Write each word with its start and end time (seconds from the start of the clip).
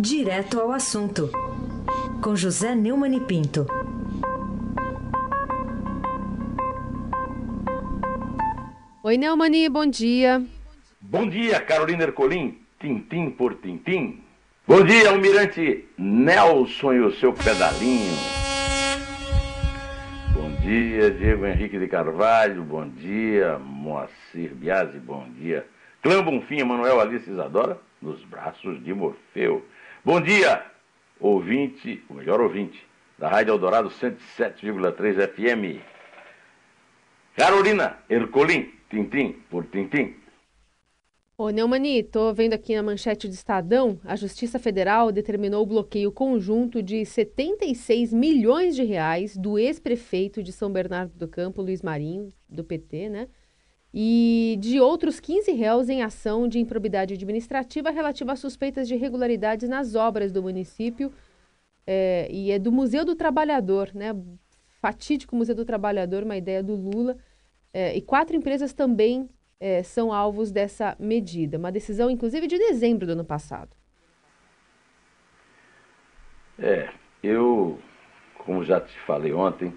Direto 0.00 0.60
ao 0.60 0.70
assunto, 0.70 1.28
com 2.22 2.36
José 2.36 2.72
Neumann 2.72 3.16
e 3.16 3.20
Pinto. 3.20 3.66
Oi, 9.02 9.16
Neumani, 9.16 9.68
bom 9.68 9.84
dia. 9.84 10.40
Bom 11.00 11.28
dia, 11.28 11.60
Carolina 11.60 12.04
Ercolim, 12.04 12.60
tintim 12.78 13.28
por 13.28 13.56
tintim. 13.56 14.22
Bom 14.68 14.84
dia, 14.84 15.10
Almirante 15.10 15.88
Nelson 15.98 16.92
e 16.92 17.00
o 17.00 17.12
seu 17.16 17.32
pedalinho. 17.32 18.14
Bom 20.32 20.50
dia, 20.62 21.10
Diego 21.10 21.44
Henrique 21.44 21.76
de 21.76 21.88
Carvalho. 21.88 22.62
Bom 22.62 22.88
dia, 22.88 23.58
Moacir 23.58 24.54
Biasi. 24.54 24.98
Bom 25.00 25.26
dia, 25.40 25.66
Clã 26.00 26.22
Bonfim, 26.22 26.62
Manuel 26.62 27.00
Alice 27.00 27.28
Isadora, 27.28 27.80
nos 28.00 28.22
braços 28.26 28.80
de 28.84 28.94
Morfeu. 28.94 29.64
Bom 30.04 30.20
dia, 30.20 30.64
ouvinte, 31.18 32.02
o 32.08 32.14
melhor 32.14 32.40
ouvinte, 32.40 32.80
da 33.18 33.28
Rádio 33.28 33.52
Eldorado 33.52 33.90
107,3 33.90 35.26
FM. 35.28 35.82
Carolina 37.36 37.98
Ercolim, 38.08 38.72
tintim 38.88 39.32
por 39.50 39.66
tintim. 39.66 40.14
Ô, 41.36 41.50
Neumani, 41.50 42.04
tô 42.04 42.32
vendo 42.32 42.54
aqui 42.54 42.76
na 42.76 42.82
manchete 42.82 43.26
do 43.26 43.34
Estadão, 43.34 43.98
a 44.04 44.14
Justiça 44.14 44.58
Federal 44.58 45.10
determinou 45.10 45.64
o 45.64 45.66
bloqueio 45.66 46.12
conjunto 46.12 46.80
de 46.80 47.04
76 47.04 48.12
milhões 48.12 48.76
de 48.76 48.84
reais 48.84 49.36
do 49.36 49.58
ex-prefeito 49.58 50.44
de 50.44 50.52
São 50.52 50.70
Bernardo 50.72 51.12
do 51.16 51.26
Campo, 51.26 51.60
Luiz 51.60 51.82
Marinho, 51.82 52.32
do 52.48 52.62
PT, 52.62 53.08
né? 53.08 53.28
E 53.92 54.56
de 54.60 54.80
outros 54.80 55.18
15 55.18 55.50
réus 55.52 55.88
em 55.88 56.02
ação 56.02 56.46
de 56.46 56.58
improbidade 56.58 57.14
administrativa 57.14 57.90
relativa 57.90 58.32
a 58.32 58.36
suspeitas 58.36 58.86
de 58.86 58.94
irregularidades 58.94 59.68
nas 59.68 59.94
obras 59.94 60.30
do 60.30 60.42
município. 60.42 61.12
É, 61.86 62.28
e 62.30 62.50
é 62.50 62.58
do 62.58 62.70
Museu 62.70 63.04
do 63.04 63.14
Trabalhador, 63.14 63.90
né? 63.94 64.14
Fatídico 64.80 65.34
Museu 65.34 65.54
do 65.54 65.64
Trabalhador, 65.64 66.22
uma 66.22 66.36
ideia 66.36 66.62
do 66.62 66.74
Lula. 66.74 67.16
É, 67.72 67.96
e 67.96 68.02
quatro 68.02 68.36
empresas 68.36 68.72
também 68.72 69.28
é, 69.58 69.82
são 69.82 70.12
alvos 70.12 70.50
dessa 70.50 70.96
medida. 70.98 71.58
Uma 71.58 71.72
decisão, 71.72 72.10
inclusive, 72.10 72.46
de 72.46 72.58
dezembro 72.58 73.06
do 73.06 73.12
ano 73.12 73.24
passado. 73.24 73.76
É, 76.58 76.90
eu, 77.22 77.78
como 78.38 78.64
já 78.64 78.80
te 78.80 78.98
falei 79.00 79.32
ontem, 79.32 79.72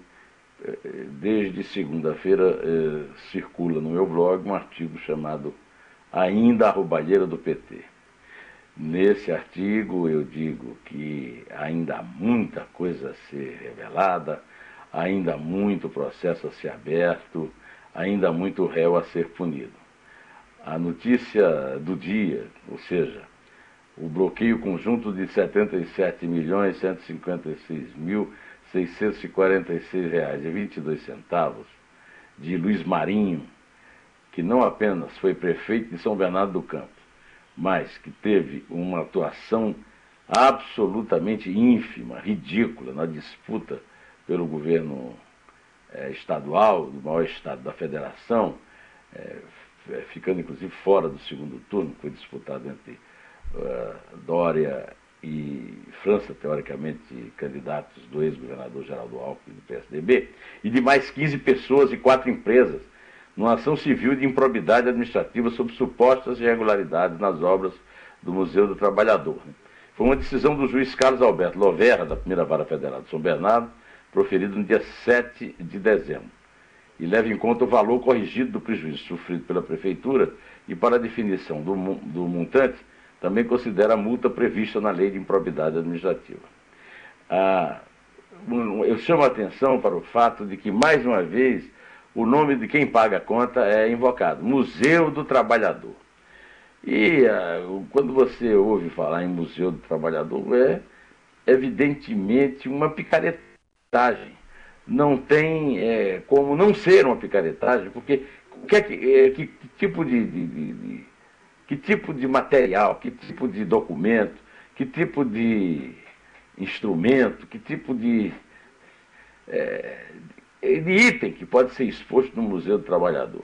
desde 1.20 1.64
segunda-feira 1.64 2.60
é, 2.62 3.04
circula 3.30 3.80
no 3.80 3.90
meu 3.90 4.06
blog 4.06 4.48
um 4.48 4.54
artigo 4.54 4.98
chamado 4.98 5.54
Ainda 6.12 6.68
a 6.68 6.70
Roubalheira 6.70 7.26
do 7.26 7.38
PT. 7.38 7.80
Nesse 8.76 9.32
artigo 9.32 10.08
eu 10.08 10.22
digo 10.24 10.76
que 10.84 11.44
ainda 11.50 11.96
há 11.96 12.02
muita 12.02 12.62
coisa 12.72 13.10
a 13.10 13.14
ser 13.28 13.58
revelada, 13.62 14.42
ainda 14.92 15.34
há 15.34 15.36
muito 15.36 15.88
processo 15.88 16.46
a 16.46 16.50
ser 16.52 16.70
aberto, 16.70 17.50
ainda 17.94 18.28
há 18.28 18.32
muito 18.32 18.66
réu 18.66 18.96
a 18.96 19.02
ser 19.04 19.28
punido. 19.30 19.72
A 20.64 20.78
notícia 20.78 21.78
do 21.80 21.96
dia, 21.96 22.46
ou 22.68 22.78
seja, 22.78 23.22
o 23.96 24.08
bloqueio 24.08 24.58
conjunto 24.58 25.12
de 25.12 25.26
R$ 28.72 28.86
77.156.646,22 28.86 31.66
de 32.38 32.56
Luiz 32.56 32.82
Marinho, 32.84 33.46
que 34.32 34.42
não 34.42 34.62
apenas 34.62 35.16
foi 35.18 35.34
prefeito 35.34 35.90
de 35.90 35.98
São 35.98 36.16
Bernardo 36.16 36.54
do 36.54 36.62
Campo, 36.62 36.88
mas 37.56 37.96
que 37.98 38.10
teve 38.10 38.64
uma 38.70 39.02
atuação 39.02 39.76
absolutamente 40.26 41.50
ínfima, 41.50 42.18
ridícula 42.18 42.94
na 42.94 43.04
disputa 43.04 43.78
pelo 44.26 44.46
governo 44.46 45.14
é, 45.92 46.10
estadual, 46.10 46.86
do 46.86 47.02
maior 47.02 47.24
estado 47.24 47.62
da 47.62 47.72
federação, 47.72 48.56
é, 49.14 49.36
ficando 50.12 50.40
inclusive 50.40 50.72
fora 50.82 51.08
do 51.08 51.18
segundo 51.20 51.60
turno, 51.68 51.94
que 51.94 52.00
foi 52.00 52.10
disputado 52.10 52.68
entre 52.68 52.98
uh, 53.54 54.16
Dória 54.24 54.94
e 55.22 55.78
França, 56.02 56.34
teoricamente 56.34 57.32
candidatos 57.36 58.02
do 58.06 58.22
ex-governador 58.22 58.84
Geraldo 58.84 59.18
Alckmin 59.18 59.54
do 59.54 59.62
PSDB, 59.62 60.30
e 60.64 60.70
de 60.70 60.80
mais 60.80 61.10
15 61.10 61.38
pessoas 61.38 61.92
e 61.92 61.96
quatro 61.96 62.28
empresas, 62.28 62.82
numa 63.36 63.54
ação 63.54 63.76
civil 63.76 64.14
de 64.14 64.26
improbidade 64.26 64.88
administrativa 64.88 65.50
sobre 65.50 65.74
supostas 65.74 66.40
irregularidades 66.40 67.18
nas 67.18 67.40
obras 67.42 67.72
do 68.20 68.32
Museu 68.32 68.66
do 68.66 68.74
Trabalhador. 68.74 69.38
Foi 69.94 70.06
uma 70.06 70.16
decisão 70.16 70.56
do 70.56 70.66
juiz 70.66 70.94
Carlos 70.94 71.22
Alberto 71.22 71.58
Lovera, 71.58 72.04
da 72.04 72.16
primeira 72.16 72.44
vara 72.44 72.64
federal 72.64 73.02
de 73.02 73.08
São 73.08 73.20
Bernardo, 73.20 73.70
proferido 74.10 74.56
no 74.56 74.64
dia 74.64 74.82
7 75.04 75.54
de 75.58 75.78
dezembro, 75.78 76.30
e 76.98 77.06
leva 77.06 77.28
em 77.28 77.36
conta 77.36 77.64
o 77.64 77.66
valor 77.66 78.00
corrigido 78.00 78.52
do 78.52 78.60
prejuízo 78.60 78.98
sofrido 78.98 79.44
pela 79.44 79.62
Prefeitura 79.62 80.32
e, 80.68 80.74
para 80.74 80.96
a 80.96 80.98
definição 80.98 81.62
do, 81.62 81.74
do 81.74 82.28
montante, 82.28 82.76
também 83.22 83.44
considera 83.44 83.94
a 83.94 83.96
multa 83.96 84.28
prevista 84.28 84.80
na 84.80 84.90
Lei 84.90 85.10
de 85.10 85.16
Improbidade 85.16 85.78
Administrativa. 85.78 86.40
Ah, 87.30 87.80
eu 88.86 88.98
chamo 88.98 89.22
a 89.22 89.28
atenção 89.28 89.80
para 89.80 89.94
o 89.94 90.02
fato 90.02 90.44
de 90.44 90.58
que, 90.58 90.70
mais 90.70 91.06
uma 91.06 91.22
vez, 91.22 91.64
o 92.14 92.26
nome 92.26 92.56
de 92.56 92.68
quem 92.68 92.86
paga 92.86 93.16
a 93.16 93.20
conta 93.20 93.64
é 93.64 93.90
invocado 93.90 94.44
Museu 94.44 95.10
do 95.10 95.24
Trabalhador. 95.24 95.94
E 96.84 97.24
ah, 97.26 97.62
quando 97.90 98.12
você 98.12 98.54
ouve 98.54 98.90
falar 98.90 99.22
em 99.22 99.28
Museu 99.28 99.70
do 99.70 99.78
Trabalhador, 99.78 100.44
é 100.54 100.80
evidentemente 101.46 102.68
uma 102.68 102.90
picareta 102.90 103.52
picaretagem. 103.92 104.32
Não 104.86 105.16
tem 105.16 105.78
é, 105.78 106.22
como 106.26 106.56
não 106.56 106.74
ser 106.74 107.06
uma 107.06 107.16
picaretagem, 107.16 107.90
porque 107.90 108.24
que, 108.66 108.76
é 108.76 108.80
que, 108.80 109.14
é, 109.14 109.30
que, 109.30 109.50
tipo 109.76 110.04
de, 110.04 110.24
de, 110.24 110.46
de, 110.46 111.04
que 111.72 111.76
tipo 111.78 112.12
de 112.12 112.28
material, 112.28 112.96
que 112.96 113.10
tipo 113.10 113.48
de 113.48 113.64
documento, 113.64 114.34
que 114.76 114.84
tipo 114.84 115.24
de 115.24 115.94
instrumento, 116.58 117.46
que 117.46 117.58
tipo 117.58 117.94
de, 117.94 118.30
é, 119.48 120.04
de 120.60 120.92
item 120.92 121.32
que 121.32 121.46
pode 121.46 121.72
ser 121.72 121.84
exposto 121.84 122.36
no 122.36 122.42
Museu 122.42 122.76
do 122.76 122.84
Trabalhador. 122.84 123.42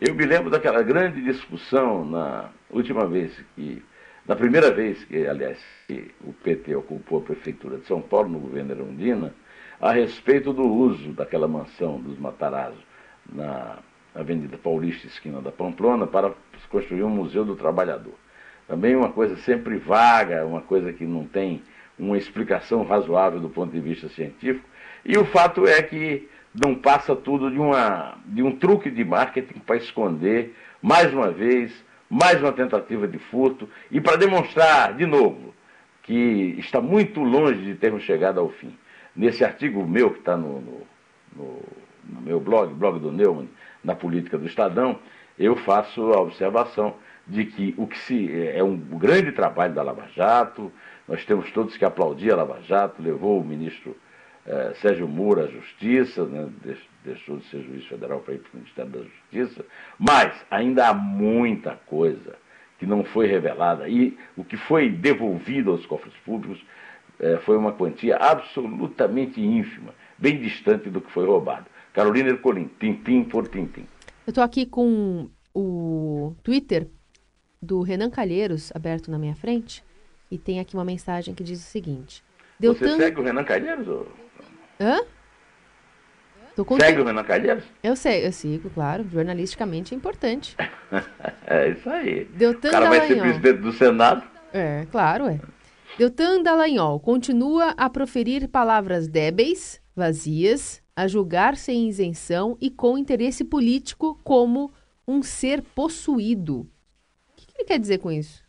Eu 0.00 0.14
me 0.14 0.24
lembro 0.24 0.48
daquela 0.48 0.82
grande 0.82 1.20
discussão 1.20 2.06
na 2.06 2.48
última 2.70 3.06
vez 3.06 3.38
que, 3.54 3.82
na 4.26 4.34
primeira 4.34 4.70
vez 4.70 5.04
que, 5.04 5.26
aliás, 5.26 5.58
que 5.86 6.10
o 6.24 6.32
PT 6.32 6.74
ocupou 6.74 7.18
a 7.18 7.22
Prefeitura 7.22 7.76
de 7.76 7.86
São 7.86 8.00
Paulo, 8.00 8.30
no 8.30 8.38
governo 8.38 8.72
Erundina, 8.72 9.34
a 9.78 9.92
respeito 9.92 10.54
do 10.54 10.66
uso 10.66 11.12
daquela 11.12 11.46
mansão 11.46 12.00
dos 12.00 12.18
Matarazzo 12.18 12.82
na 13.30 13.76
Avenida 14.14 14.56
Paulista, 14.56 15.06
esquina 15.06 15.42
da 15.42 15.52
Pamplona, 15.52 16.06
para 16.06 16.32
construir 16.66 17.02
um 17.02 17.10
Museu 17.10 17.44
do 17.44 17.56
Trabalhador. 17.56 18.14
Também 18.66 18.94
uma 18.94 19.10
coisa 19.10 19.36
sempre 19.38 19.76
vaga, 19.76 20.44
uma 20.44 20.60
coisa 20.60 20.92
que 20.92 21.04
não 21.04 21.24
tem 21.24 21.62
uma 21.98 22.16
explicação 22.16 22.84
razoável 22.84 23.40
do 23.40 23.48
ponto 23.48 23.72
de 23.72 23.80
vista 23.80 24.08
científico. 24.08 24.68
E 25.04 25.16
o 25.16 25.24
fato 25.24 25.66
é 25.66 25.82
que 25.82 26.28
não 26.54 26.74
passa 26.74 27.14
tudo 27.14 27.50
de, 27.50 27.58
uma, 27.58 28.16
de 28.26 28.42
um 28.42 28.56
truque 28.56 28.90
de 28.90 29.04
marketing 29.04 29.60
para 29.60 29.76
esconder, 29.76 30.54
mais 30.82 31.12
uma 31.12 31.30
vez, 31.30 31.72
mais 32.08 32.40
uma 32.40 32.52
tentativa 32.52 33.06
de 33.06 33.18
furto 33.18 33.68
e 33.90 34.00
para 34.00 34.16
demonstrar, 34.16 34.94
de 34.94 35.06
novo, 35.06 35.54
que 36.02 36.56
está 36.58 36.80
muito 36.80 37.22
longe 37.22 37.62
de 37.62 37.74
termos 37.74 38.02
chegado 38.02 38.40
ao 38.40 38.48
fim. 38.48 38.74
Nesse 39.14 39.44
artigo 39.44 39.86
meu 39.86 40.10
que 40.10 40.20
está 40.20 40.36
no, 40.36 40.60
no, 40.60 40.86
no, 41.36 41.62
no, 42.04 42.20
meu 42.20 42.40
blog, 42.40 42.72
blog 42.72 42.98
do 42.98 43.12
Neumann, 43.12 43.48
na 43.84 43.94
política 43.94 44.38
do 44.38 44.46
Estadão, 44.46 44.98
eu 45.38 45.56
faço 45.56 46.12
a 46.12 46.20
observação 46.20 46.94
de 47.26 47.44
que 47.44 47.74
o 47.76 47.86
que 47.86 47.98
se 47.98 48.30
é 48.48 48.62
um 48.62 48.76
grande 48.76 49.32
trabalho 49.32 49.74
da 49.74 49.82
Lava 49.82 50.08
Jato, 50.14 50.72
nós 51.06 51.24
temos 51.24 51.50
todos 51.52 51.76
que 51.76 51.84
aplaudir 51.84 52.32
a 52.32 52.36
Lava 52.36 52.60
Jato, 52.62 53.02
levou 53.02 53.40
o 53.40 53.44
ministro 53.44 53.96
eh, 54.46 54.72
Sérgio 54.80 55.06
Moura 55.06 55.44
à 55.44 55.46
Justiça, 55.46 56.24
né, 56.24 56.48
deixou 57.04 57.36
de 57.36 57.44
ser 57.46 57.62
juiz 57.62 57.86
federal 57.86 58.20
para 58.20 58.34
ir 58.34 58.38
para 58.38 58.54
o 58.54 58.56
Ministério 58.56 58.90
da 58.90 59.00
Justiça, 59.00 59.64
mas 59.98 60.34
ainda 60.50 60.88
há 60.88 60.94
muita 60.94 61.78
coisa 61.86 62.34
que 62.78 62.86
não 62.86 63.04
foi 63.04 63.26
revelada 63.26 63.88
e 63.88 64.16
o 64.36 64.44
que 64.44 64.56
foi 64.56 64.88
devolvido 64.88 65.70
aos 65.70 65.84
cofres 65.84 66.14
públicos 66.24 66.64
é, 67.20 67.36
foi 67.38 67.56
uma 67.56 67.72
quantia 67.72 68.16
absolutamente 68.16 69.40
ínfima, 69.40 69.92
bem 70.16 70.38
distante 70.38 70.88
do 70.88 71.00
que 71.00 71.10
foi 71.10 71.26
roubado. 71.26 71.66
Carolina 71.92 72.30
Ercolim, 72.30 72.70
tintim 72.78 73.24
por 73.24 73.48
tintim. 73.48 73.86
Eu 74.28 74.30
estou 74.30 74.44
aqui 74.44 74.66
com 74.66 75.30
o 75.54 76.36
Twitter 76.42 76.86
do 77.62 77.80
Renan 77.80 78.10
Calheiros 78.10 78.70
aberto 78.74 79.10
na 79.10 79.18
minha 79.18 79.34
frente 79.34 79.82
e 80.30 80.36
tem 80.36 80.60
aqui 80.60 80.74
uma 80.76 80.84
mensagem 80.84 81.34
que 81.34 81.42
diz 81.42 81.58
o 81.58 81.62
seguinte. 81.62 82.22
Deu 82.60 82.74
Você 82.74 82.84
tanto... 82.84 82.98
segue 82.98 83.20
o 83.20 83.24
Renan 83.24 83.42
Calheiros? 83.42 83.88
Ou... 83.88 84.06
Hã? 84.78 85.00
Segue 86.78 87.00
o 87.00 87.04
Renan 87.06 87.24
Calheiros? 87.24 87.64
Eu 87.82 87.96
sei, 87.96 88.26
eu 88.26 88.30
sigo, 88.30 88.68
claro. 88.68 89.08
Jornalisticamente 89.08 89.94
é 89.94 89.96
importante. 89.96 90.54
é 91.46 91.70
isso 91.70 91.88
aí. 91.88 92.26
Deu 92.26 92.52
tanto 92.52 92.68
o 92.68 92.70
cara 92.72 92.90
vai 92.90 93.06
ser 93.06 93.18
presidente 93.18 93.60
do 93.62 93.72
Senado. 93.72 94.22
É, 94.52 94.86
claro, 94.90 95.24
é. 95.24 95.40
Deltan 95.96 96.42
Dallagnol 96.42 97.00
continua 97.00 97.72
a 97.78 97.88
proferir 97.88 98.46
palavras 98.48 99.08
débeis, 99.08 99.80
vazias, 99.96 100.82
a 100.98 101.06
julgar 101.06 101.56
sem 101.56 101.88
isenção 101.88 102.58
e 102.60 102.68
com 102.68 102.98
interesse 102.98 103.44
político 103.44 104.18
como 104.24 104.72
um 105.06 105.22
ser 105.22 105.62
possuído. 105.62 106.62
O 106.62 107.36
que 107.36 107.46
ele 107.56 107.64
quer 107.64 107.78
dizer 107.78 107.98
com 107.98 108.10
isso? 108.10 108.44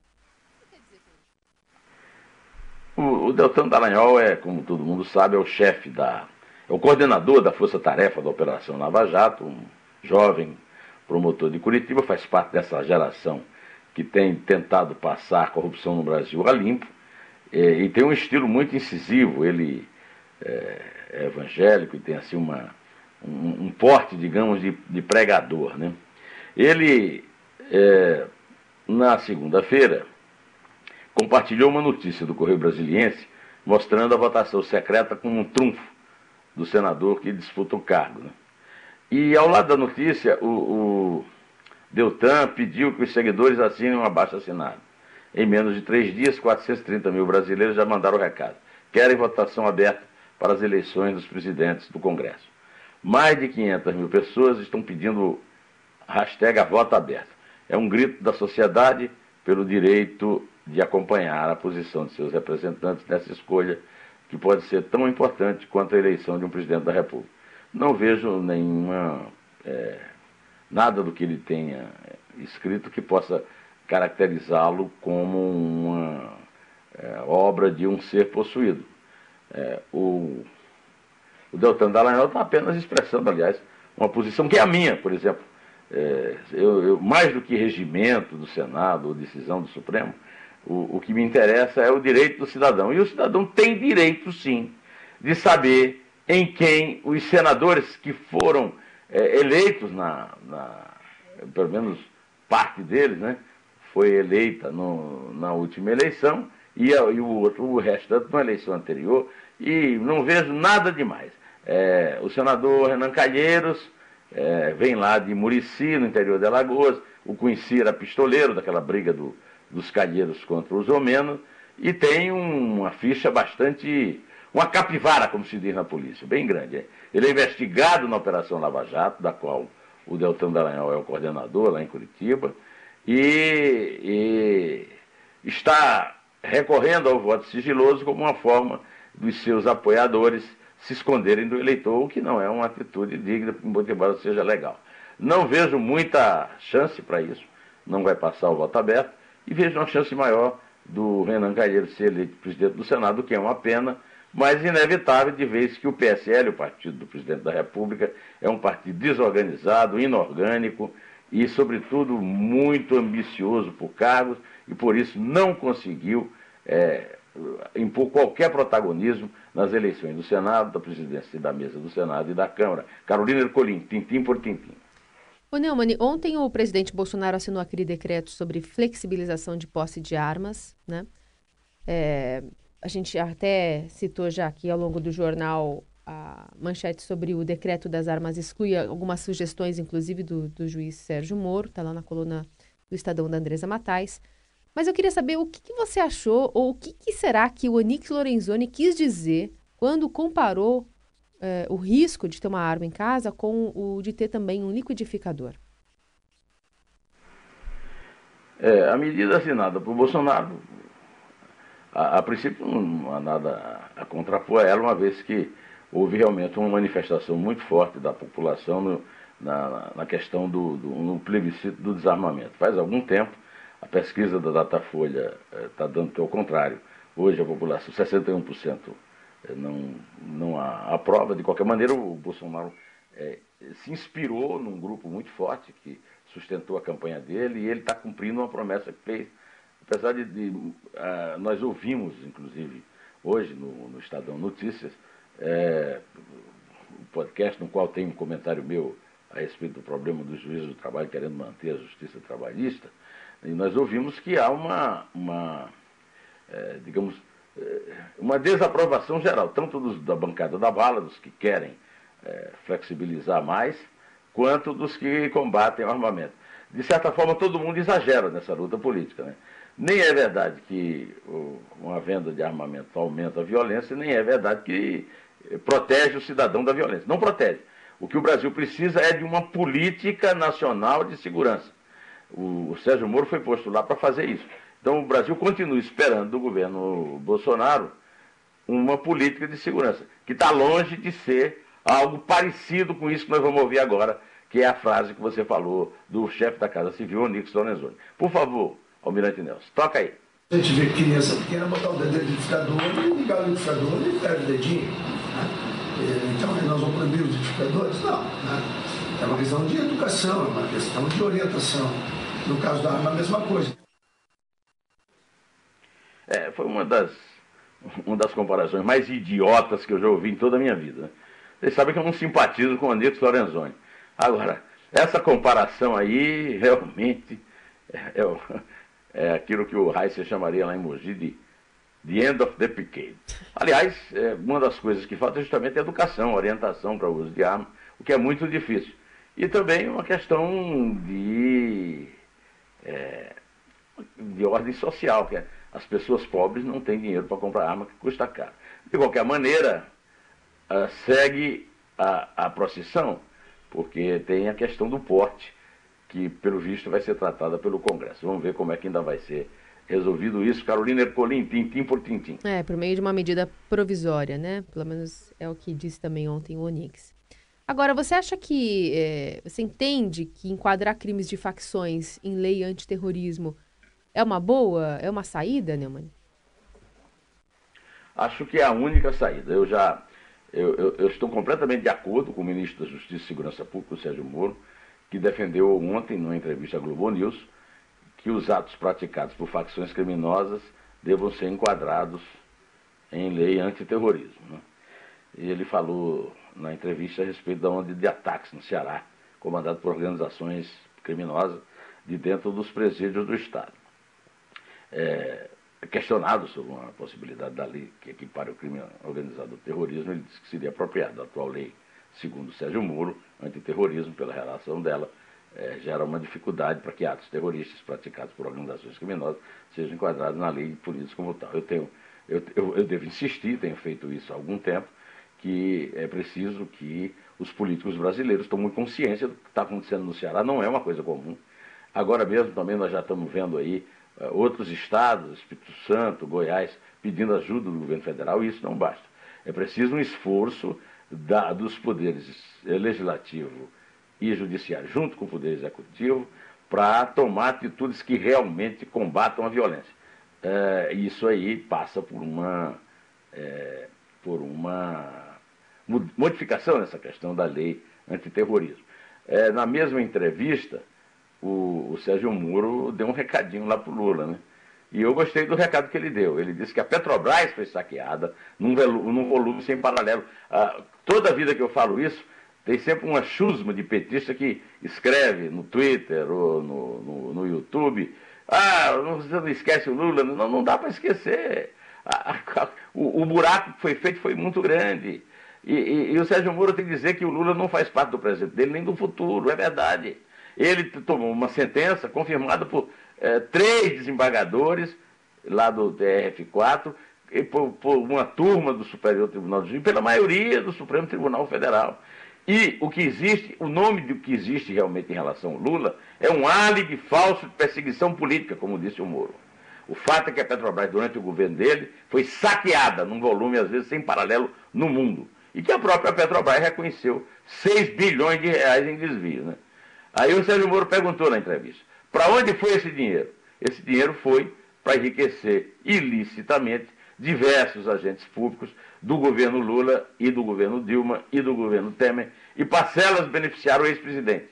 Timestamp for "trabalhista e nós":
252.28-253.76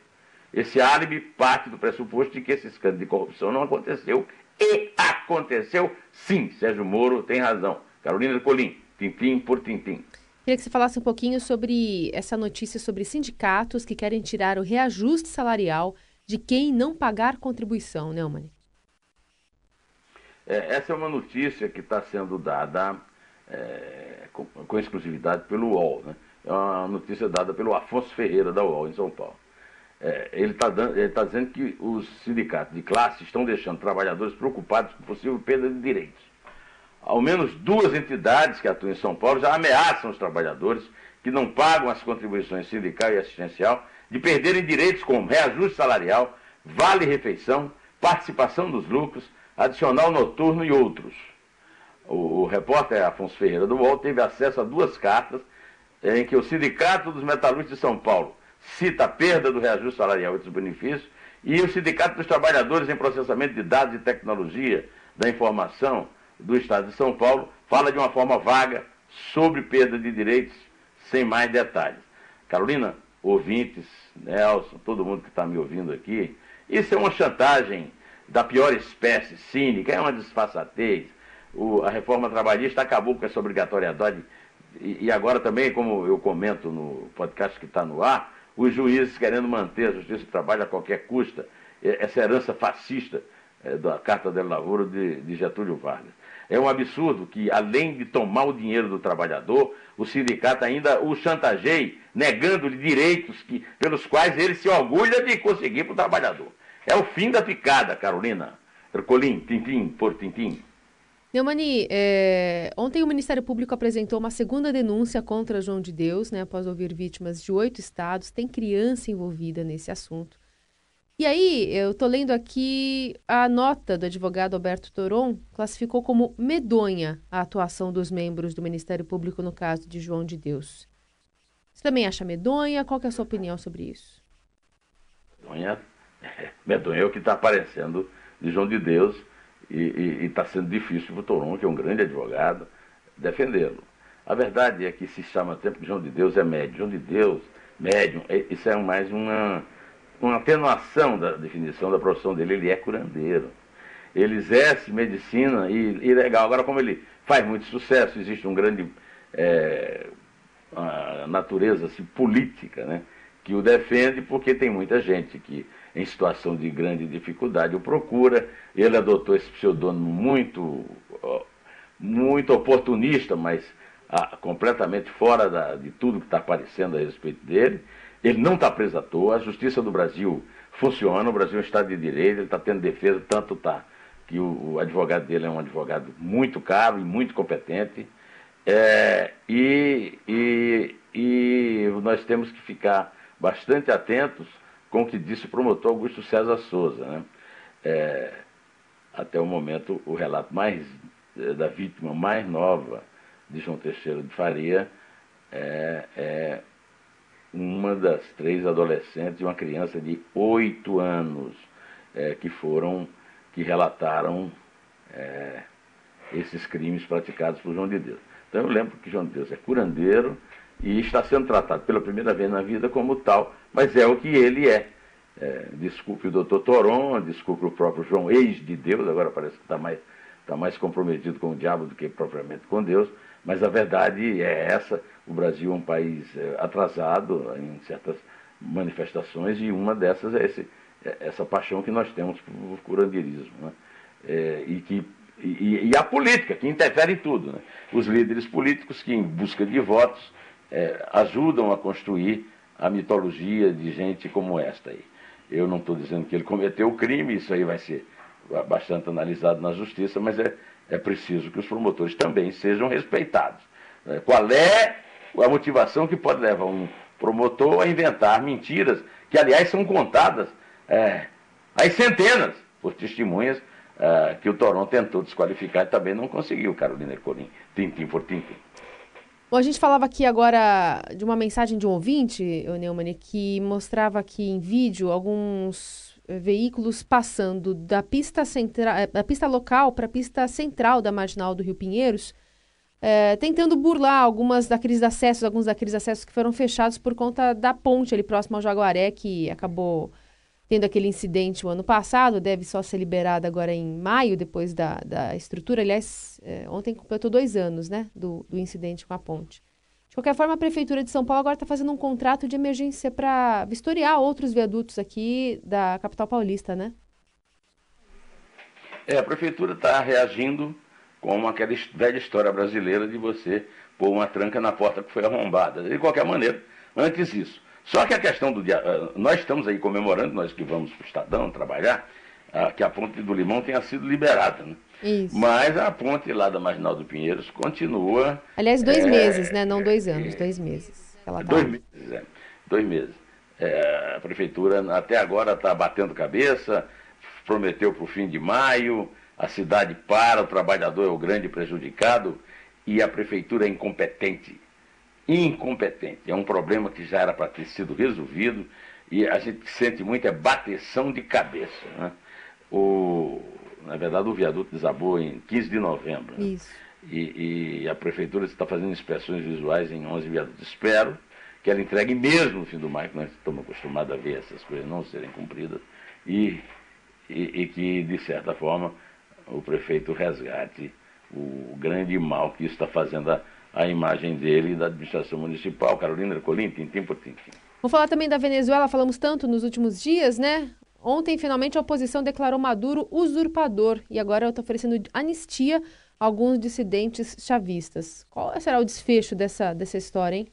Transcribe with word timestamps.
Esse 0.54 0.82
álibi 0.82 1.20
parte 1.20 1.70
do 1.70 1.78
pressuposto 1.78 2.34
de 2.34 2.42
que 2.42 2.52
esse 2.52 2.68
escândalo 2.68 3.00
de 3.00 3.06
corrupção 3.06 3.52
não 3.52 3.64
aconteceu 3.64 4.28
e 4.60 4.92
aconteceu 4.98 5.96
sim. 6.12 6.52
Sérgio 6.60 6.84
Moro 6.84 7.24
tem 7.24 7.40
razão. 7.40 7.80
Carolina 8.04 8.40
Colim, 8.40 8.78
tintim 8.98 9.40
por 9.40 9.62
tintim. 9.62 10.04
Queria 10.44 10.56
que 10.56 10.64
você 10.64 10.70
falasse 10.70 10.98
um 10.98 11.02
pouquinho 11.02 11.42
sobre 11.42 12.10
essa 12.14 12.38
notícia 12.38 12.80
sobre 12.80 13.04
sindicatos 13.04 13.84
que 13.84 13.96
querem 13.96 14.22
tirar 14.22 14.58
o 14.58 14.62
reajuste 14.62 15.28
salarial 15.28 15.96
de 16.26 16.38
quem 16.38 16.74
não 16.74 16.96
pagar 16.96 17.38
contribuição, 17.38 18.14
né, 18.14 18.24
Mani? 18.24 18.52
É, 20.48 20.76
essa 20.76 20.94
é 20.94 20.96
uma 20.96 21.10
notícia 21.10 21.68
que 21.68 21.82
está 21.82 22.02
sendo 22.04 22.38
dada 22.38 22.96
é, 23.50 24.28
com, 24.32 24.46
com, 24.46 24.80
exclusividade 24.80 25.44
pelo 25.44 25.74
UOL. 25.74 26.04
Né? 26.06 26.16
É 26.46 26.52
uma 26.52 26.88
notícia 26.88 27.28
dada 27.28 27.54
pelo 27.54 27.76
Afonso 27.76 28.14
Ferreira, 28.16 28.54
da 28.54 28.64
UOL, 28.64 28.88
em 28.88 28.94
São 28.94 29.10
Paulo. 29.10 29.36
É, 30.00 30.30
ele 30.32 30.52
está 30.54 30.72
tá 31.14 31.24
dizendo 31.26 31.52
que 31.52 31.76
os 31.80 32.08
sindicatos 32.24 32.74
de 32.74 32.82
classe 32.82 33.24
estão 33.24 33.44
deixando 33.44 33.80
trabalhadores 33.80 34.34
preocupados 34.36 34.94
com 34.94 35.04
possível 35.04 35.38
perda 35.40 35.70
de 35.70 35.82
direitos. 35.82 36.24
Ao 37.02 37.22
menos 37.22 37.54
duas 37.56 37.94
entidades 37.94 38.62
que 38.62 38.68
atuam 38.68 38.92
em 38.92 38.96
São 38.96 39.16
Paulo 39.16 39.42
já 39.42 39.56
ameaçam 39.56 40.12
os 40.12 40.18
trabalhadores 40.18 40.84
que 41.24 41.32
não 41.32 41.50
pagam 41.50 41.90
as 41.90 42.02
contribuições 42.04 42.70
sindical 42.70 43.12
e 43.12 43.18
assistencial 43.18 43.86
de 44.10 44.20
perderem 44.20 44.66
direitos 44.66 45.04
como 45.04 45.28
reajuste 45.28 45.76
salarial, 45.76 46.38
vale 46.64 47.06
refeição, 47.06 47.72
participação 48.00 48.70
dos 48.72 48.88
lucros, 48.88 49.30
adicional 49.58 50.12
noturno 50.12 50.64
e 50.64 50.72
outros. 50.72 51.14
O, 52.08 52.44
o 52.44 52.46
repórter 52.46 53.04
Afonso 53.04 53.36
Ferreira 53.36 53.66
do 53.66 53.76
UOL 53.76 53.98
teve 53.98 54.22
acesso 54.22 54.62
a 54.62 54.64
duas 54.64 54.98
cartas 54.98 55.42
em 56.04 56.24
que 56.26 56.36
o 56.36 56.44
Sindicato 56.44 57.12
dos 57.12 57.24
Metalúrgicos 57.24 57.76
de 57.76 57.82
São 57.82 57.98
Paulo 57.98 58.36
cita 58.78 59.06
a 59.06 59.08
perda 59.08 59.52
do 59.52 59.60
reajuste 59.60 59.98
salarial 59.98 60.34
e 60.34 60.36
outros 60.36 60.54
benefícios, 60.54 61.10
e 61.44 61.62
o 61.62 61.70
Sindicato 61.70 62.18
dos 62.18 62.28
Trabalhadores 62.28 62.90
em 62.90 62.96
Processamento 62.96 63.54
de 63.54 63.64
Dados 63.64 63.96
e 63.96 64.00
Tecnologia 64.00 64.88
da 65.16 65.30
Informação 65.30 66.08
do 66.40 66.56
Estado 66.56 66.88
de 66.88 66.94
São 66.94 67.14
Paulo 67.14 67.50
fala 67.68 67.92
de 67.92 67.98
uma 67.98 68.10
forma 68.10 68.38
vaga 68.38 68.86
sobre 69.34 69.62
perda 69.62 69.98
de 69.98 70.12
direitos, 70.12 70.56
sem 71.10 71.24
mais 71.24 71.52
detalhes. 71.52 72.00
Carolina, 72.48 72.96
ouvintes, 73.24 73.86
Nelson, 74.16 74.78
todo 74.86 75.06
mundo 75.06 75.22
que 75.22 75.30
está 75.30 75.46
me 75.46 75.58
ouvindo 75.58 75.92
aqui, 75.92 76.38
isso 76.70 76.94
é 76.94 76.98
uma 76.98 77.12
chantagem 77.12 77.92
da 78.28 78.44
pior 78.44 78.74
espécie, 78.74 79.38
cínica, 79.38 79.94
é 79.94 80.00
uma 80.00 80.14
disfarçatez. 80.14 81.06
O, 81.54 81.82
a 81.84 81.90
reforma 81.90 82.30
trabalhista 82.30 82.82
acabou 82.82 83.16
com 83.16 83.26
essa 83.26 83.40
obrigatoriedade 83.40 84.24
e, 84.82 85.06
e 85.06 85.12
agora 85.12 85.40
também, 85.40 85.72
como 85.72 86.06
eu 86.06 86.18
comento 86.18 86.70
no 86.70 87.10
podcast 87.16 87.60
que 87.60 87.66
está 87.66 87.86
no 87.86 88.04
ar, 88.04 88.34
os 88.56 88.74
juízes 88.74 89.18
querendo 89.18 89.48
manter 89.48 89.90
a 89.90 89.92
justiça 89.92 90.26
do 90.26 90.32
trabalho 90.32 90.64
a 90.64 90.66
qualquer 90.66 91.08
custa, 91.08 91.48
essa 91.82 92.20
herança 92.20 92.54
fascista 92.54 93.22
é, 93.64 93.78
da 93.78 93.98
Carta 94.00 94.32
del 94.32 94.48
Lavoro 94.48 94.88
de, 94.88 95.22
de 95.22 95.36
Getúlio 95.36 95.76
Vargas. 95.76 96.12
É 96.50 96.60
um 96.60 96.68
absurdo 96.68 97.28
que, 97.28 97.52
além 97.52 97.98
de 97.98 98.06
tomar 98.06 98.46
o 98.46 98.54
dinheiro 98.54 98.88
do 98.88 99.00
trabalhador, 99.00 99.76
o 99.98 100.06
sindicato 100.06 100.64
ainda 100.64 101.02
o 101.02 101.16
chantageie, 101.16 102.00
negando-lhe 102.16 102.78
direitos 102.78 103.44
que, 103.44 103.66
pelos 103.78 104.06
quais 104.06 104.38
ele 104.38 104.56
se 104.56 104.70
orgulha 104.70 105.24
de 105.24 105.38
conseguir 105.38 105.84
para 105.84 105.94
o 105.94 105.96
trabalhador. 105.96 106.48
É 106.88 106.96
o 106.96 107.04
fim 107.04 107.30
da 107.30 107.42
picada, 107.42 107.98
Carolina. 107.98 108.58
Ercolim, 108.94 109.42
tintim 109.42 109.90
por 109.90 110.18
tintim. 110.18 110.64
Neumani, 111.34 111.86
é... 111.92 112.72
ontem 112.78 113.04
o 113.04 113.08
Ministério 113.08 113.44
Público 113.44 113.74
apresentou 113.74 114.18
uma 114.18 114.32
segunda 114.32 114.72
denúncia 114.72 115.22
contra 115.22 115.60
João 115.60 115.82
de 115.82 115.92
Deus, 115.92 116.32
né, 116.32 116.42
após 116.42 116.66
ouvir 116.66 116.96
vítimas 116.96 117.44
de 117.44 117.52
oito 117.52 117.82
estados. 117.82 118.32
Tem 118.32 118.48
criança 118.48 119.12
envolvida 119.12 119.66
nesse 119.66 119.92
assunto. 119.92 120.40
E 121.20 121.26
aí, 121.26 121.76
eu 121.76 121.92
estou 121.92 122.08
lendo 122.08 122.32
aqui 122.32 123.16
a 123.28 123.50
nota 123.50 123.98
do 123.98 124.06
advogado 124.06 124.54
Alberto 124.54 124.90
Toron, 124.94 125.38
classificou 125.52 126.02
como 126.02 126.34
medonha 126.38 127.22
a 127.30 127.42
atuação 127.42 127.92
dos 127.92 128.10
membros 128.10 128.54
do 128.54 128.62
Ministério 128.62 129.04
Público 129.04 129.42
no 129.42 129.52
caso 129.52 129.90
de 129.90 130.00
João 130.00 130.24
de 130.24 130.38
Deus. 130.38 130.88
Você 131.74 131.84
também 131.84 132.08
acha 132.08 132.24
medonha? 132.24 132.86
Qual 132.86 133.02
é 133.04 133.08
a 133.08 133.12
sua 133.12 133.24
opinião 133.24 133.58
sobre 133.58 133.84
isso? 133.84 134.24
Medonha, 135.42 135.78
medonha 136.66 137.06
é 137.06 137.10
que 137.10 137.20
está 137.20 137.34
aparecendo 137.34 138.10
de 138.40 138.52
João 138.52 138.68
de 138.68 138.80
Deus 138.80 139.16
e 139.70 140.26
está 140.26 140.46
sendo 140.46 140.70
difícil 140.70 141.08
para 141.14 141.20
o 141.20 141.24
Toron, 141.24 141.58
que 141.58 141.66
é 141.66 141.68
um 141.68 141.76
grande 141.76 142.04
advogado, 142.04 142.68
defendê-lo. 143.18 143.84
A 144.26 144.34
verdade 144.34 144.86
é 144.86 144.92
que 144.92 145.08
se 145.08 145.24
chama 145.24 145.56
tempo 145.56 145.80
que 145.80 145.86
João 145.86 146.02
de 146.02 146.10
Deus 146.10 146.38
é 146.38 146.44
médium. 146.44 146.78
João 146.78 146.90
de 146.90 146.98
Deus, 146.98 147.42
médium, 147.80 148.24
é, 148.30 148.46
isso 148.50 148.70
é 148.70 148.76
mais 148.76 149.12
uma 149.12 149.64
uma 150.20 150.38
atenuação 150.38 151.18
da 151.18 151.34
definição 151.34 151.92
da 151.92 152.00
profissão 152.00 152.34
dele, 152.34 152.56
ele 152.56 152.70
é 152.70 152.76
curandeiro. 152.76 153.52
Ele 154.16 154.36
exerce 154.36 154.92
medicina 154.92 155.70
e, 155.70 155.76
e 156.02 156.14
legal. 156.14 156.46
Agora, 156.46 156.64
como 156.64 156.80
ele 156.80 157.04
faz 157.26 157.46
muito 157.46 157.66
sucesso, 157.66 158.20
existe 158.20 158.48
um 158.48 158.54
grande 158.54 158.92
é, 159.34 160.08
natureza 161.28 161.86
assim, 161.86 162.04
política, 162.04 162.86
né? 162.86 163.02
que 163.44 163.54
o 163.54 163.62
defende 163.62 164.22
porque 164.22 164.54
tem 164.54 164.70
muita 164.70 165.00
gente 165.02 165.40
que 165.40 165.66
em 165.98 166.06
situação 166.06 166.56
de 166.56 166.70
grande 166.70 167.08
dificuldade 167.08 167.76
o 167.76 167.80
procura. 167.80 168.48
Ele 168.76 168.96
adotou 168.96 169.36
esse 169.36 169.50
pseudônimo 169.50 170.06
muito, 170.06 170.86
muito 172.00 172.54
oportunista, 172.54 173.36
mas 173.36 173.66
ah, 174.08 174.38
completamente 174.40 175.10
fora 175.10 175.50
da, 175.50 175.76
de 175.76 175.90
tudo 175.90 176.20
que 176.20 176.28
está 176.28 176.38
aparecendo 176.38 176.96
a 176.96 177.00
respeito 177.00 177.44
dele. 177.44 177.84
Ele 178.24 178.38
não 178.38 178.54
está 178.54 178.70
preso 178.70 178.98
à 178.98 179.02
toa, 179.02 179.38
a 179.38 179.40
justiça 179.40 179.82
do 179.82 179.92
Brasil 179.92 180.44
funciona, 180.74 181.28
o 181.28 181.34
Brasil 181.34 181.56
é 181.56 181.62
um 181.62 181.66
Estado 181.66 181.88
de 181.88 181.98
Direito, 181.98 182.38
ele 182.38 182.44
está 182.44 182.60
tendo 182.60 182.80
defesa, 182.80 183.20
tanto 183.28 183.56
está 183.56 183.84
que 184.28 184.38
o, 184.38 184.74
o, 184.74 184.80
advogado 184.80 185.26
dele 185.26 185.46
é 185.46 185.50
um 185.50 185.58
advogado 185.58 186.14
muito 186.20 186.62
caro 186.62 187.00
e 187.00 187.04
muito 187.04 187.34
competente. 187.34 188.06
É, 188.66 189.32
e, 189.50 190.20
e, 190.28 190.96
e 191.14 191.90
nós 192.04 192.24
temos 192.26 192.52
que 192.52 192.62
ficar 192.62 193.16
bastante 193.40 193.90
atentos 193.90 194.48
com 194.90 195.04
o 195.04 195.06
que 195.06 195.18
disse 195.18 195.46
o 195.46 195.50
promotor 195.50 195.92
Augusto 195.92 196.22
César 196.24 196.58
Souza. 196.70 197.06
Né? 197.06 197.24
É, 197.84 198.34
até 199.14 199.40
o 199.40 199.46
momento, 199.46 200.02
o 200.06 200.14
relato 200.14 200.54
mais 200.54 200.86
é, 201.38 201.54
da 201.54 201.68
vítima 201.68 202.14
mais 202.14 202.48
nova 202.48 203.04
de 203.50 203.60
João 203.60 203.78
Teixeira 203.78 204.22
de 204.22 204.34
Faria 204.34 204.90
é, 205.52 206.06
é 206.16 206.62
uma 207.54 207.96
das 207.96 208.22
três 208.34 208.66
adolescentes 208.66 209.40
e 209.40 209.44
uma 209.44 209.56
criança 209.56 210.00
de 210.00 210.20
oito 210.36 211.00
anos 211.00 211.56
é, 212.14 212.36
que 212.36 212.50
foram, 212.50 213.08
que 213.54 213.64
relataram 213.64 214.52
é, 215.14 215.64
esses 216.34 216.66
crimes 216.68 217.06
praticados 217.06 217.62
por 217.62 217.74
João 217.74 217.88
de 217.88 218.00
Deus. 218.00 218.20
Então 218.50 218.62
eu 218.62 218.68
lembro 218.68 218.98
que 218.98 219.10
João 219.10 219.26
de 219.26 219.32
Deus 219.32 219.52
é 219.52 219.56
curandeiro 219.56 220.38
e 220.82 221.00
está 221.00 221.24
sendo 221.24 221.48
tratado 221.48 221.84
pela 221.84 222.02
primeira 222.02 222.34
vez 222.34 222.50
na 222.50 222.62
vida 222.62 222.88
como 222.90 223.16
tal, 223.18 223.56
mas 223.78 223.96
é 223.96 224.08
o 224.08 224.16
que 224.16 224.28
ele 224.28 224.68
é. 224.68 224.88
é 225.40 225.68
desculpe 225.74 226.28
o 226.28 226.32
doutor 226.32 226.62
Toron, 226.62 227.22
desculpe 227.22 227.64
o 227.64 227.70
próprio 227.70 228.04
João, 228.06 228.32
ex 228.32 228.56
de 228.66 228.76
Deus, 228.76 229.08
agora 229.08 229.30
parece 229.30 229.56
que 229.56 229.62
está 229.62 229.78
mais, 229.78 230.00
tá 230.48 230.58
mais 230.58 230.76
comprometido 230.80 231.40
com 231.40 231.52
o 231.52 231.56
diabo 231.56 231.86
do 231.86 231.94
que 231.94 232.10
propriamente 232.10 232.66
com 232.66 232.82
Deus, 232.82 233.08
mas 233.46 233.62
a 233.62 233.70
verdade 233.70 234.42
é 234.42 234.66
essa: 234.66 235.00
o 235.28 235.34
Brasil 235.34 235.72
é 235.72 235.76
um 235.76 235.82
país 235.82 236.26
é, 236.36 236.56
atrasado 236.58 237.54
em 237.56 237.80
certas 237.86 238.16
manifestações 238.60 239.62
e 239.62 239.72
uma 239.72 239.94
dessas 239.94 240.34
é 240.34 240.44
esse, 240.44 240.68
é, 241.06 241.18
essa 241.20 241.46
paixão 241.46 241.84
que 241.84 241.92
nós 241.92 242.12
temos 242.14 242.42
por 242.42 242.80
curandeirismo. 242.80 243.54
Né? 243.62 243.72
É, 244.28 244.64
e, 244.66 244.82
que, 244.82 245.06
e, 245.38 245.92
e, 245.92 245.92
a 245.96 246.04
política, 246.04 246.56
que 246.56 246.68
interfere 246.68 247.14
em 247.14 247.18
tudo. 247.18 247.52
Né? 247.52 247.60
Os 247.94 248.08
líderes 248.08 248.48
políticos 248.48 249.04
que, 249.04 249.14
em 249.14 249.22
busca 249.22 249.64
de 249.64 249.80
votos, 249.80 250.34
é, 250.72 251.08
ajudam 251.14 251.72
a 251.72 251.78
construir 251.78 252.44
a 252.78 252.90
mitologia 252.90 253.72
de 253.74 253.92
gente 253.92 254.30
como 254.30 254.60
esta 254.60 254.92
aí. 254.92 255.04
Eu 255.50 255.68
não 255.68 255.78
estou 255.78 255.96
dizendo 255.96 256.26
que 256.26 256.36
ele 256.36 256.44
cometeu 256.44 256.88
o 256.90 256.96
crime, 256.96 257.36
isso 257.36 257.54
aí 257.54 257.64
vai 257.64 257.78
ser 257.78 258.06
bastante 258.68 259.10
analisado 259.10 259.62
na 259.62 259.74
justiça, 259.74 260.20
mas 260.20 260.38
é, 260.40 260.54
é 260.90 260.98
preciso 260.98 261.52
que 261.52 261.60
os 261.60 261.66
promotores 261.66 262.16
também 262.16 262.52
sejam 262.52 262.88
respeitados. 262.88 263.64
Né? 264.06 264.22
Qual 264.26 264.50
é 264.52 264.96
a 265.44 265.50
motivação 265.50 266.08
que 266.08 266.16
pode 266.16 266.42
levar 266.42 266.66
um 266.66 266.88
promotor 267.20 267.82
a 267.82 267.88
inventar 267.88 268.42
mentiras, 268.42 269.04
que 269.30 269.38
aliás 269.38 269.70
são 269.70 269.84
contadas 269.84 270.48
é, 270.88 271.28
às 271.76 271.94
centenas 271.94 272.56
por 272.82 272.94
testemunhas 272.94 273.62
é, 274.00 274.38
que 274.42 274.50
o 274.50 274.54
Toronto 274.54 274.90
tentou 274.90 275.24
desqualificar 275.24 275.84
e 275.84 275.90
também 275.90 276.14
não 276.14 276.28
conseguiu, 276.28 276.74
Carolina 276.76 277.16
Corim, 277.18 277.50
tintim 277.76 278.06
por 278.06 278.24
tintim. 278.24 278.56
Bom, 279.50 279.56
a 279.56 279.62
gente 279.62 279.80
falava 279.80 280.04
aqui 280.04 280.26
agora 280.26 281.02
de 281.16 281.24
uma 281.24 281.36
mensagem 281.36 281.78
de 281.78 281.88
um 281.88 281.92
ouvinte, 281.92 282.66
Neumann, 282.80 283.14
que 283.14 283.62
mostrava 283.62 284.20
aqui 284.20 284.44
em 284.44 284.60
vídeo 284.60 285.10
alguns 285.10 286.20
veículos 286.28 287.02
passando 287.02 287.74
da 287.74 288.04
pista, 288.04 288.44
central, 288.44 288.98
eh, 288.98 289.08
da 289.08 289.24
pista 289.24 289.48
local 289.48 289.94
para 289.94 290.06
a 290.06 290.10
pista 290.10 290.46
central 290.50 291.02
da 291.02 291.14
marginal 291.14 291.56
do 291.56 291.64
Rio 291.64 291.76
Pinheiros, 291.76 292.34
é, 293.02 293.38
tentando 293.38 293.78
burlar 293.78 294.22
algumas 294.22 294.68
daqueles 294.68 295.02
acessos, 295.02 295.46
alguns 295.46 295.66
daqueles 295.66 295.94
acessos 295.94 296.26
que 296.26 296.34
foram 296.34 296.52
fechados 296.52 296.98
por 296.98 297.16
conta 297.16 297.54
da 297.54 297.74
ponte 297.74 298.14
ali 298.14 298.24
próximo 298.24 298.58
ao 298.58 298.62
Jaguaré, 298.62 299.12
que 299.12 299.50
acabou 299.50 300.12
tendo 300.68 300.84
aquele 300.84 301.08
incidente 301.08 301.66
o 301.66 301.70
ano 301.70 301.84
passado, 301.84 302.40
deve 302.40 302.64
só 302.64 302.82
ser 302.82 302.98
liberada 302.98 303.48
agora 303.48 303.74
em 303.74 303.98
maio, 303.98 304.36
depois 304.36 304.74
da, 304.74 305.00
da 305.06 305.36
estrutura. 305.36 305.82
Aliás, 305.82 306.40
é, 306.44 306.70
ontem 306.70 306.94
completou 306.94 307.30
dois 307.30 307.56
anos 307.56 307.90
né, 307.90 308.10
do, 308.16 308.46
do 308.50 308.58
incidente 308.58 309.06
com 309.06 309.14
a 309.14 309.20
ponte 309.20 309.62
qualquer 310.18 310.34
forma, 310.34 310.56
a 310.56 310.58
Prefeitura 310.58 311.04
de 311.04 311.12
São 311.12 311.24
Paulo 311.24 311.42
agora 311.42 311.54
está 311.54 311.66
fazendo 311.66 311.92
um 311.92 311.98
contrato 311.98 312.48
de 312.48 312.56
emergência 312.56 313.12
para 313.12 313.66
vistoriar 313.66 314.20
outros 314.20 314.52
viadutos 314.52 314.98
aqui 314.98 315.62
da 315.64 316.00
capital 316.02 316.28
paulista, 316.28 316.76
né? 316.76 316.92
É, 319.06 319.16
a 319.20 319.24
Prefeitura 319.24 319.74
está 319.74 320.00
reagindo 320.00 320.76
com 321.22 321.48
aquela 321.48 321.72
velha 321.94 322.18
história 322.18 322.52
brasileira 322.52 323.08
de 323.08 323.16
você 323.16 323.68
pôr 323.96 324.10
uma 324.10 324.26
tranca 324.26 324.60
na 324.60 324.72
porta 324.72 325.04
que 325.04 325.12
foi 325.12 325.24
arrombada. 325.24 325.84
De 325.84 326.00
qualquer 326.00 326.26
maneira, 326.26 326.64
antes 326.96 327.32
isso. 327.36 327.62
Só 327.88 328.06
que 328.06 328.14
a 328.14 328.20
questão 328.20 328.52
do 328.52 328.62
dia. 328.62 328.82
Ah, 328.84 329.10
nós 329.16 329.40
estamos 329.40 329.68
aí 329.68 329.80
comemorando, 329.80 330.34
nós 330.34 330.52
que 330.52 330.64
vamos 330.64 330.92
para 330.92 331.04
o 331.04 331.08
Estadão 331.08 331.50
trabalhar, 331.50 332.08
ah, 332.52 332.72
que 332.72 332.84
a 332.84 332.90
ponte 332.90 333.22
do 333.22 333.34
Limão 333.34 333.62
tenha 333.62 333.82
sido 333.82 334.08
liberada. 334.08 334.64
Né? 334.64 334.76
Isso. 335.02 335.38
Mas 335.38 335.78
a 335.78 335.90
ponte 335.90 336.32
lá 336.34 336.50
da 336.50 336.60
Marginal 336.60 336.96
do 336.96 337.06
Pinheiros 337.06 337.50
continua. 337.52 338.42
Aliás, 338.58 338.84
dois 338.84 339.06
é, 339.06 339.10
meses, 339.10 339.52
né? 339.52 339.64
Não 339.64 339.82
dois 339.82 340.08
anos, 340.08 340.36
é, 340.36 340.38
dois 340.38 340.60
meses. 340.60 341.18
Ela 341.26 341.44
tá... 341.44 341.50
Dois 341.50 341.66
meses, 341.66 342.12
é. 342.12 342.24
Dois 342.68 342.86
meses. 342.86 343.16
É, 343.60 344.16
a 344.18 344.20
prefeitura 344.20 344.96
até 344.96 345.18
agora 345.18 345.54
está 345.54 345.74
batendo 345.74 346.14
cabeça, 346.14 346.86
prometeu 347.46 347.94
para 347.94 348.04
o 348.04 348.08
fim 348.08 348.28
de 348.28 348.38
maio, 348.38 349.10
a 349.38 349.48
cidade 349.48 349.96
para, 349.96 350.42
o 350.42 350.48
trabalhador 350.48 351.06
é 351.06 351.10
o 351.10 351.18
grande 351.18 351.48
prejudicado 351.48 352.38
e 352.86 353.02
a 353.02 353.08
prefeitura 353.08 353.66
é 353.66 353.70
incompetente. 353.70 354.60
Incompetente. 355.28 356.22
É 356.28 356.36
um 356.36 356.44
problema 356.44 356.90
que 356.90 357.04
já 357.06 357.22
era 357.22 357.34
para 357.34 357.48
ter 357.48 357.66
sido 357.66 357.94
resolvido 357.94 358.66
e 359.12 359.28
a 359.28 359.40
gente 359.40 359.70
sente 359.70 360.04
muito 360.04 360.28
é 360.28 360.32
bateção 360.32 361.12
de 361.12 361.22
cabeça. 361.22 361.88
Né? 361.98 362.12
O, 362.72 363.42
na 363.86 363.98
verdade, 363.98 364.28
o 364.28 364.34
viaduto 364.34 364.70
desabou 364.72 365.20
em 365.20 365.40
15 365.42 365.70
de 365.70 365.80
novembro. 365.80 366.36
Né? 366.38 366.58
E, 367.10 367.82
e, 367.84 367.90
a 367.90 367.96
prefeitura 367.96 368.46
está 368.46 368.66
fazendo 368.66 368.92
inspeções 368.92 369.44
visuais 369.44 369.92
em 369.92 370.06
11 370.06 370.28
viadutos. 370.28 370.68
Espero 370.68 371.18
que 371.64 371.72
ela 371.72 371.82
entregue 371.82 372.14
mesmo 372.16 372.60
no 372.60 372.66
fim 372.66 372.78
do 372.78 372.90
maio, 372.90 373.10
que 373.10 373.18
nós 373.18 373.32
estamos 373.32 373.62
acostumados 373.64 374.14
a 374.14 374.18
ver 374.18 374.40
essas 374.40 374.64
coisas 374.64 374.88
não 374.88 375.04
serem 375.06 375.30
cumpridas, 375.32 375.80
e, 376.26 376.60
e, 377.30 377.62
e 377.62 377.68
que, 377.68 378.04
de 378.04 378.18
certa 378.20 378.54
forma, 378.54 378.94
o 379.48 379.62
prefeito 379.62 380.12
resgate 380.12 380.92
o 381.32 381.76
grande 381.78 382.18
mal 382.18 382.52
que 382.54 382.66
isso 382.66 382.74
está 382.74 382.88
fazendo 382.88 383.32
a, 383.32 383.42
a 383.78 383.88
imagem 383.88 384.36
dele 384.36 384.72
e 384.72 384.76
da 384.76 384.88
administração 384.88 385.38
municipal. 385.38 385.98
Carolina 386.00 386.34
Ercolim, 386.34 386.72
tintim 386.72 387.04
por 387.04 387.16
tintim. 387.18 387.52
Vamos 387.80 387.92
falar 387.92 388.08
também 388.08 388.28
da 388.28 388.40
Venezuela, 388.40 388.88
falamos 388.88 389.20
tanto 389.20 389.48
nos 389.48 389.64
últimos 389.64 390.02
dias, 390.02 390.40
né? 390.40 390.72
Ontem, 391.00 391.38
finalmente, 391.38 391.78
a 391.78 391.82
oposição 391.82 392.24
declarou 392.24 392.58
Maduro 392.58 393.08
usurpador 393.12 394.02
e 394.10 394.20
agora 394.20 394.50
está 394.50 394.64
oferecendo 394.64 395.00
anistia 395.14 395.80
a 396.20 396.26
alguns 396.26 396.58
dissidentes 396.58 397.38
chavistas. 397.40 398.26
Qual 398.32 398.60
será 398.60 398.80
o 398.80 398.84
desfecho 398.84 399.36
dessa, 399.36 399.76
dessa 399.76 399.96
história, 399.96 400.38
hein? 400.38 400.48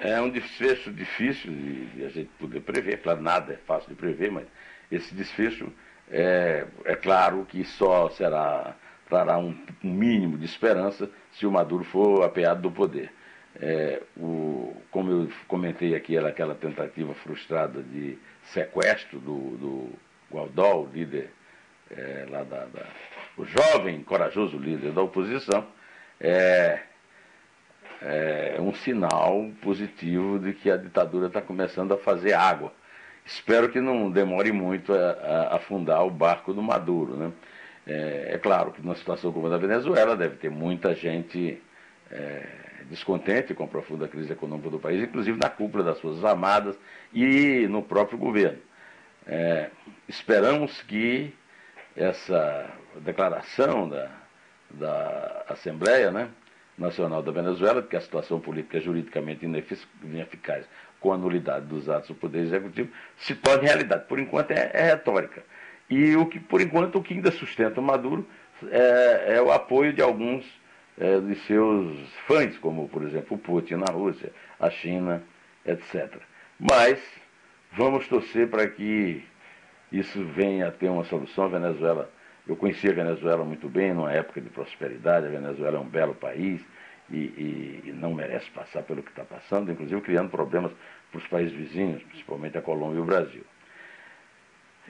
É 0.00 0.20
um 0.20 0.30
desfecho 0.30 0.92
difícil 0.92 1.52
de, 1.52 1.86
de, 1.86 2.04
a 2.04 2.08
gente 2.08 2.30
poder 2.40 2.60
prever. 2.60 3.00
Claro, 3.02 3.22
nada 3.22 3.52
é 3.52 3.56
fácil 3.56 3.90
de 3.90 3.94
prever, 3.94 4.32
mas 4.32 4.48
esse 4.90 5.14
desfecho 5.14 5.72
é, 6.10 6.66
é 6.84 6.96
claro 6.96 7.46
que 7.48 7.64
só 7.64 8.10
será 8.10 8.76
trará 9.08 9.38
um, 9.38 9.56
mínimo 9.82 10.36
de 10.36 10.44
esperança 10.44 11.10
se 11.32 11.46
o 11.46 11.50
Maduro 11.50 11.84
for 11.84 12.24
apeado 12.24 12.62
do 12.62 12.70
poder. 12.70 13.10
É, 13.60 14.02
o, 14.16 14.76
como 14.90 15.10
eu 15.10 15.28
comentei 15.48 15.94
aqui, 15.94 16.16
era 16.16 16.28
aquela 16.28 16.54
tentativa 16.54 17.14
frustrada 17.14 17.82
de 17.82 18.18
sequestro 18.44 19.18
do, 19.18 19.56
do 19.56 19.90
Gualdó, 20.30 20.82
o 20.82 20.90
líder 20.92 21.30
é, 21.90 22.26
lá 22.28 22.42
da, 22.44 22.66
da, 22.66 22.86
o 23.36 23.44
jovem, 23.44 24.02
corajoso 24.02 24.58
líder 24.58 24.92
da 24.92 25.02
oposição, 25.02 25.66
é, 26.20 26.80
é 28.00 28.56
um 28.60 28.72
sinal 28.74 29.50
positivo 29.62 30.38
de 30.38 30.52
que 30.52 30.70
a 30.70 30.76
ditadura 30.76 31.26
está 31.26 31.40
começando 31.40 31.92
a 31.92 31.98
fazer 31.98 32.34
água. 32.34 32.72
Espero 33.24 33.68
que 33.68 33.80
não 33.80 34.10
demore 34.10 34.52
muito 34.52 34.94
a, 34.94 35.10
a 35.52 35.56
afundar 35.56 36.04
o 36.06 36.10
barco 36.10 36.54
do 36.54 36.62
Maduro. 36.62 37.16
Né? 37.16 37.32
É, 37.88 38.34
é, 38.34 38.38
claro 38.38 38.70
que 38.70 38.82
numa 38.82 38.94
situação 38.94 39.32
como 39.32 39.46
a 39.46 39.50
da 39.50 39.56
Venezuela 39.56 40.14
deve 40.14 40.36
ter 40.36 40.50
muita 40.50 40.94
gente 40.94 41.58
é, 42.10 42.46
descontente 42.90 43.54
com 43.54 43.64
a 43.64 43.66
profunda 43.66 44.06
crise 44.06 44.30
econômica 44.30 44.68
do 44.68 44.78
país, 44.78 45.02
inclusive 45.02 45.38
na 45.38 45.48
cúpula 45.48 45.82
das 45.82 45.98
Forças 45.98 46.22
Armadas 46.22 46.78
e 47.14 47.66
no 47.68 47.82
próprio 47.82 48.18
governo. 48.18 48.58
É, 49.26 49.70
esperamos 50.06 50.82
que 50.82 51.34
essa 51.96 52.70
declaração 52.96 53.88
da, 53.88 54.10
da 54.70 55.44
Assembleia 55.48 56.10
né, 56.10 56.28
Nacional 56.76 57.22
da 57.22 57.32
Venezuela, 57.32 57.82
que 57.82 57.96
a 57.96 58.00
situação 58.02 58.38
política 58.38 58.76
é 58.76 58.80
juridicamente 58.82 59.46
ineficaz 60.02 60.66
com 61.00 61.10
a 61.10 61.16
nulidade 61.16 61.64
dos 61.66 61.88
atos 61.88 62.08
do 62.08 62.14
Poder 62.14 62.40
Executivo, 62.40 62.90
se 63.16 63.34
torne 63.34 63.66
realidade. 63.66 64.04
Por 64.06 64.18
enquanto 64.18 64.50
é, 64.50 64.70
é 64.74 64.82
retórica. 64.82 65.42
E 65.90 66.16
o 66.16 66.26
que, 66.26 66.38
por 66.38 66.60
enquanto, 66.60 66.98
o 66.98 67.02
que 67.02 67.14
ainda 67.14 67.30
sustenta 67.30 67.80
o 67.80 67.82
Maduro 67.82 68.26
é, 68.70 69.36
é 69.36 69.42
o 69.42 69.50
apoio 69.50 69.92
de 69.92 70.02
alguns 70.02 70.44
é, 70.98 71.18
de 71.20 71.34
seus 71.46 71.96
fãs, 72.26 72.58
como, 72.58 72.88
por 72.88 73.02
exemplo, 73.02 73.36
o 73.36 73.40
Putin 73.40 73.76
na 73.76 73.92
Rússia, 73.92 74.32
a 74.58 74.68
China, 74.68 75.22
etc. 75.64 76.16
Mas 76.58 77.00
vamos 77.72 78.06
torcer 78.08 78.48
para 78.48 78.66
que 78.68 79.24
isso 79.90 80.22
venha 80.24 80.68
a 80.68 80.72
ter 80.72 80.88
uma 80.88 81.04
solução. 81.04 81.44
A 81.44 81.48
Venezuela, 81.48 82.10
eu 82.46 82.56
conheci 82.56 82.88
a 82.88 82.92
Venezuela 82.92 83.44
muito 83.44 83.68
bem, 83.68 83.94
numa 83.94 84.12
época 84.12 84.40
de 84.40 84.50
prosperidade. 84.50 85.26
A 85.26 85.30
Venezuela 85.30 85.78
é 85.78 85.80
um 85.80 85.88
belo 85.88 86.14
país 86.14 86.60
e, 87.10 87.16
e, 87.16 87.82
e 87.86 87.92
não 87.92 88.12
merece 88.12 88.50
passar 88.50 88.82
pelo 88.82 89.02
que 89.02 89.10
está 89.10 89.24
passando, 89.24 89.70
inclusive 89.72 90.00
criando 90.02 90.30
problemas 90.30 90.72
para 91.10 91.18
os 91.18 91.26
países 91.28 91.54
vizinhos, 91.54 92.02
principalmente 92.02 92.58
a 92.58 92.62
Colômbia 92.62 92.98
e 92.98 93.00
o 93.00 93.04
Brasil. 93.04 93.44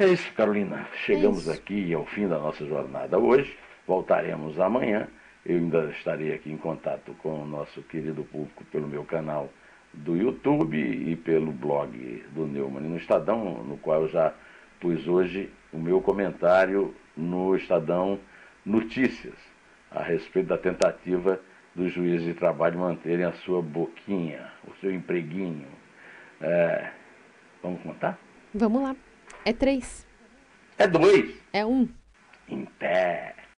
É 0.00 0.06
isso, 0.06 0.32
Carolina. 0.34 0.87
Chegamos 1.04 1.48
é 1.48 1.50
isso. 1.52 1.61
aqui 1.61 1.92
ao 1.92 2.06
fim 2.06 2.28
da 2.28 2.38
nossa 2.38 2.64
jornada 2.64 3.18
hoje. 3.18 3.58
Voltaremos 3.84 4.61
amanhã. 4.61 5.08
Eu 5.44 5.56
ainda 5.56 5.87
estarei 5.90 6.32
aqui 6.32 6.52
em 6.52 6.56
contato 6.56 7.12
com 7.14 7.42
o 7.42 7.44
nosso 7.44 7.82
querido 7.82 8.22
público 8.22 8.64
pelo 8.66 8.87
meu 8.87 9.04
canal 9.04 9.50
do 9.92 10.16
YouTube 10.16 10.78
e 10.78 11.16
pelo 11.16 11.50
blog 11.50 12.24
do 12.32 12.46
Neumann 12.46 12.84
no 12.84 12.96
Estadão, 12.96 13.64
no 13.64 13.76
qual 13.78 14.02
eu 14.02 14.08
já 14.08 14.32
pus 14.78 15.08
hoje 15.08 15.50
o 15.72 15.78
meu 15.78 16.00
comentário 16.00 16.94
no 17.16 17.56
Estadão 17.56 18.20
Notícias, 18.64 19.34
a 19.90 20.02
respeito 20.02 20.46
da 20.46 20.58
tentativa 20.58 21.40
dos 21.74 21.92
juízes 21.92 22.24
de 22.24 22.34
trabalho 22.34 22.78
manterem 22.78 23.24
a 23.24 23.32
sua 23.32 23.61
boquinha, 23.61 24.48
o 24.64 24.72
seu 24.80 24.92
empreguinho. 24.92 25.66
É... 26.40 26.90
Vamos 27.61 27.82
contar? 27.82 28.16
Vamos 28.54 28.82
lá. 28.82 28.94
É 29.44 29.53
três. 29.53 30.07
É 30.79 30.87
dois. 30.87 31.35
É 31.53 31.64
um. 31.64 31.88
Em 32.48 32.64
pé. 32.64 33.35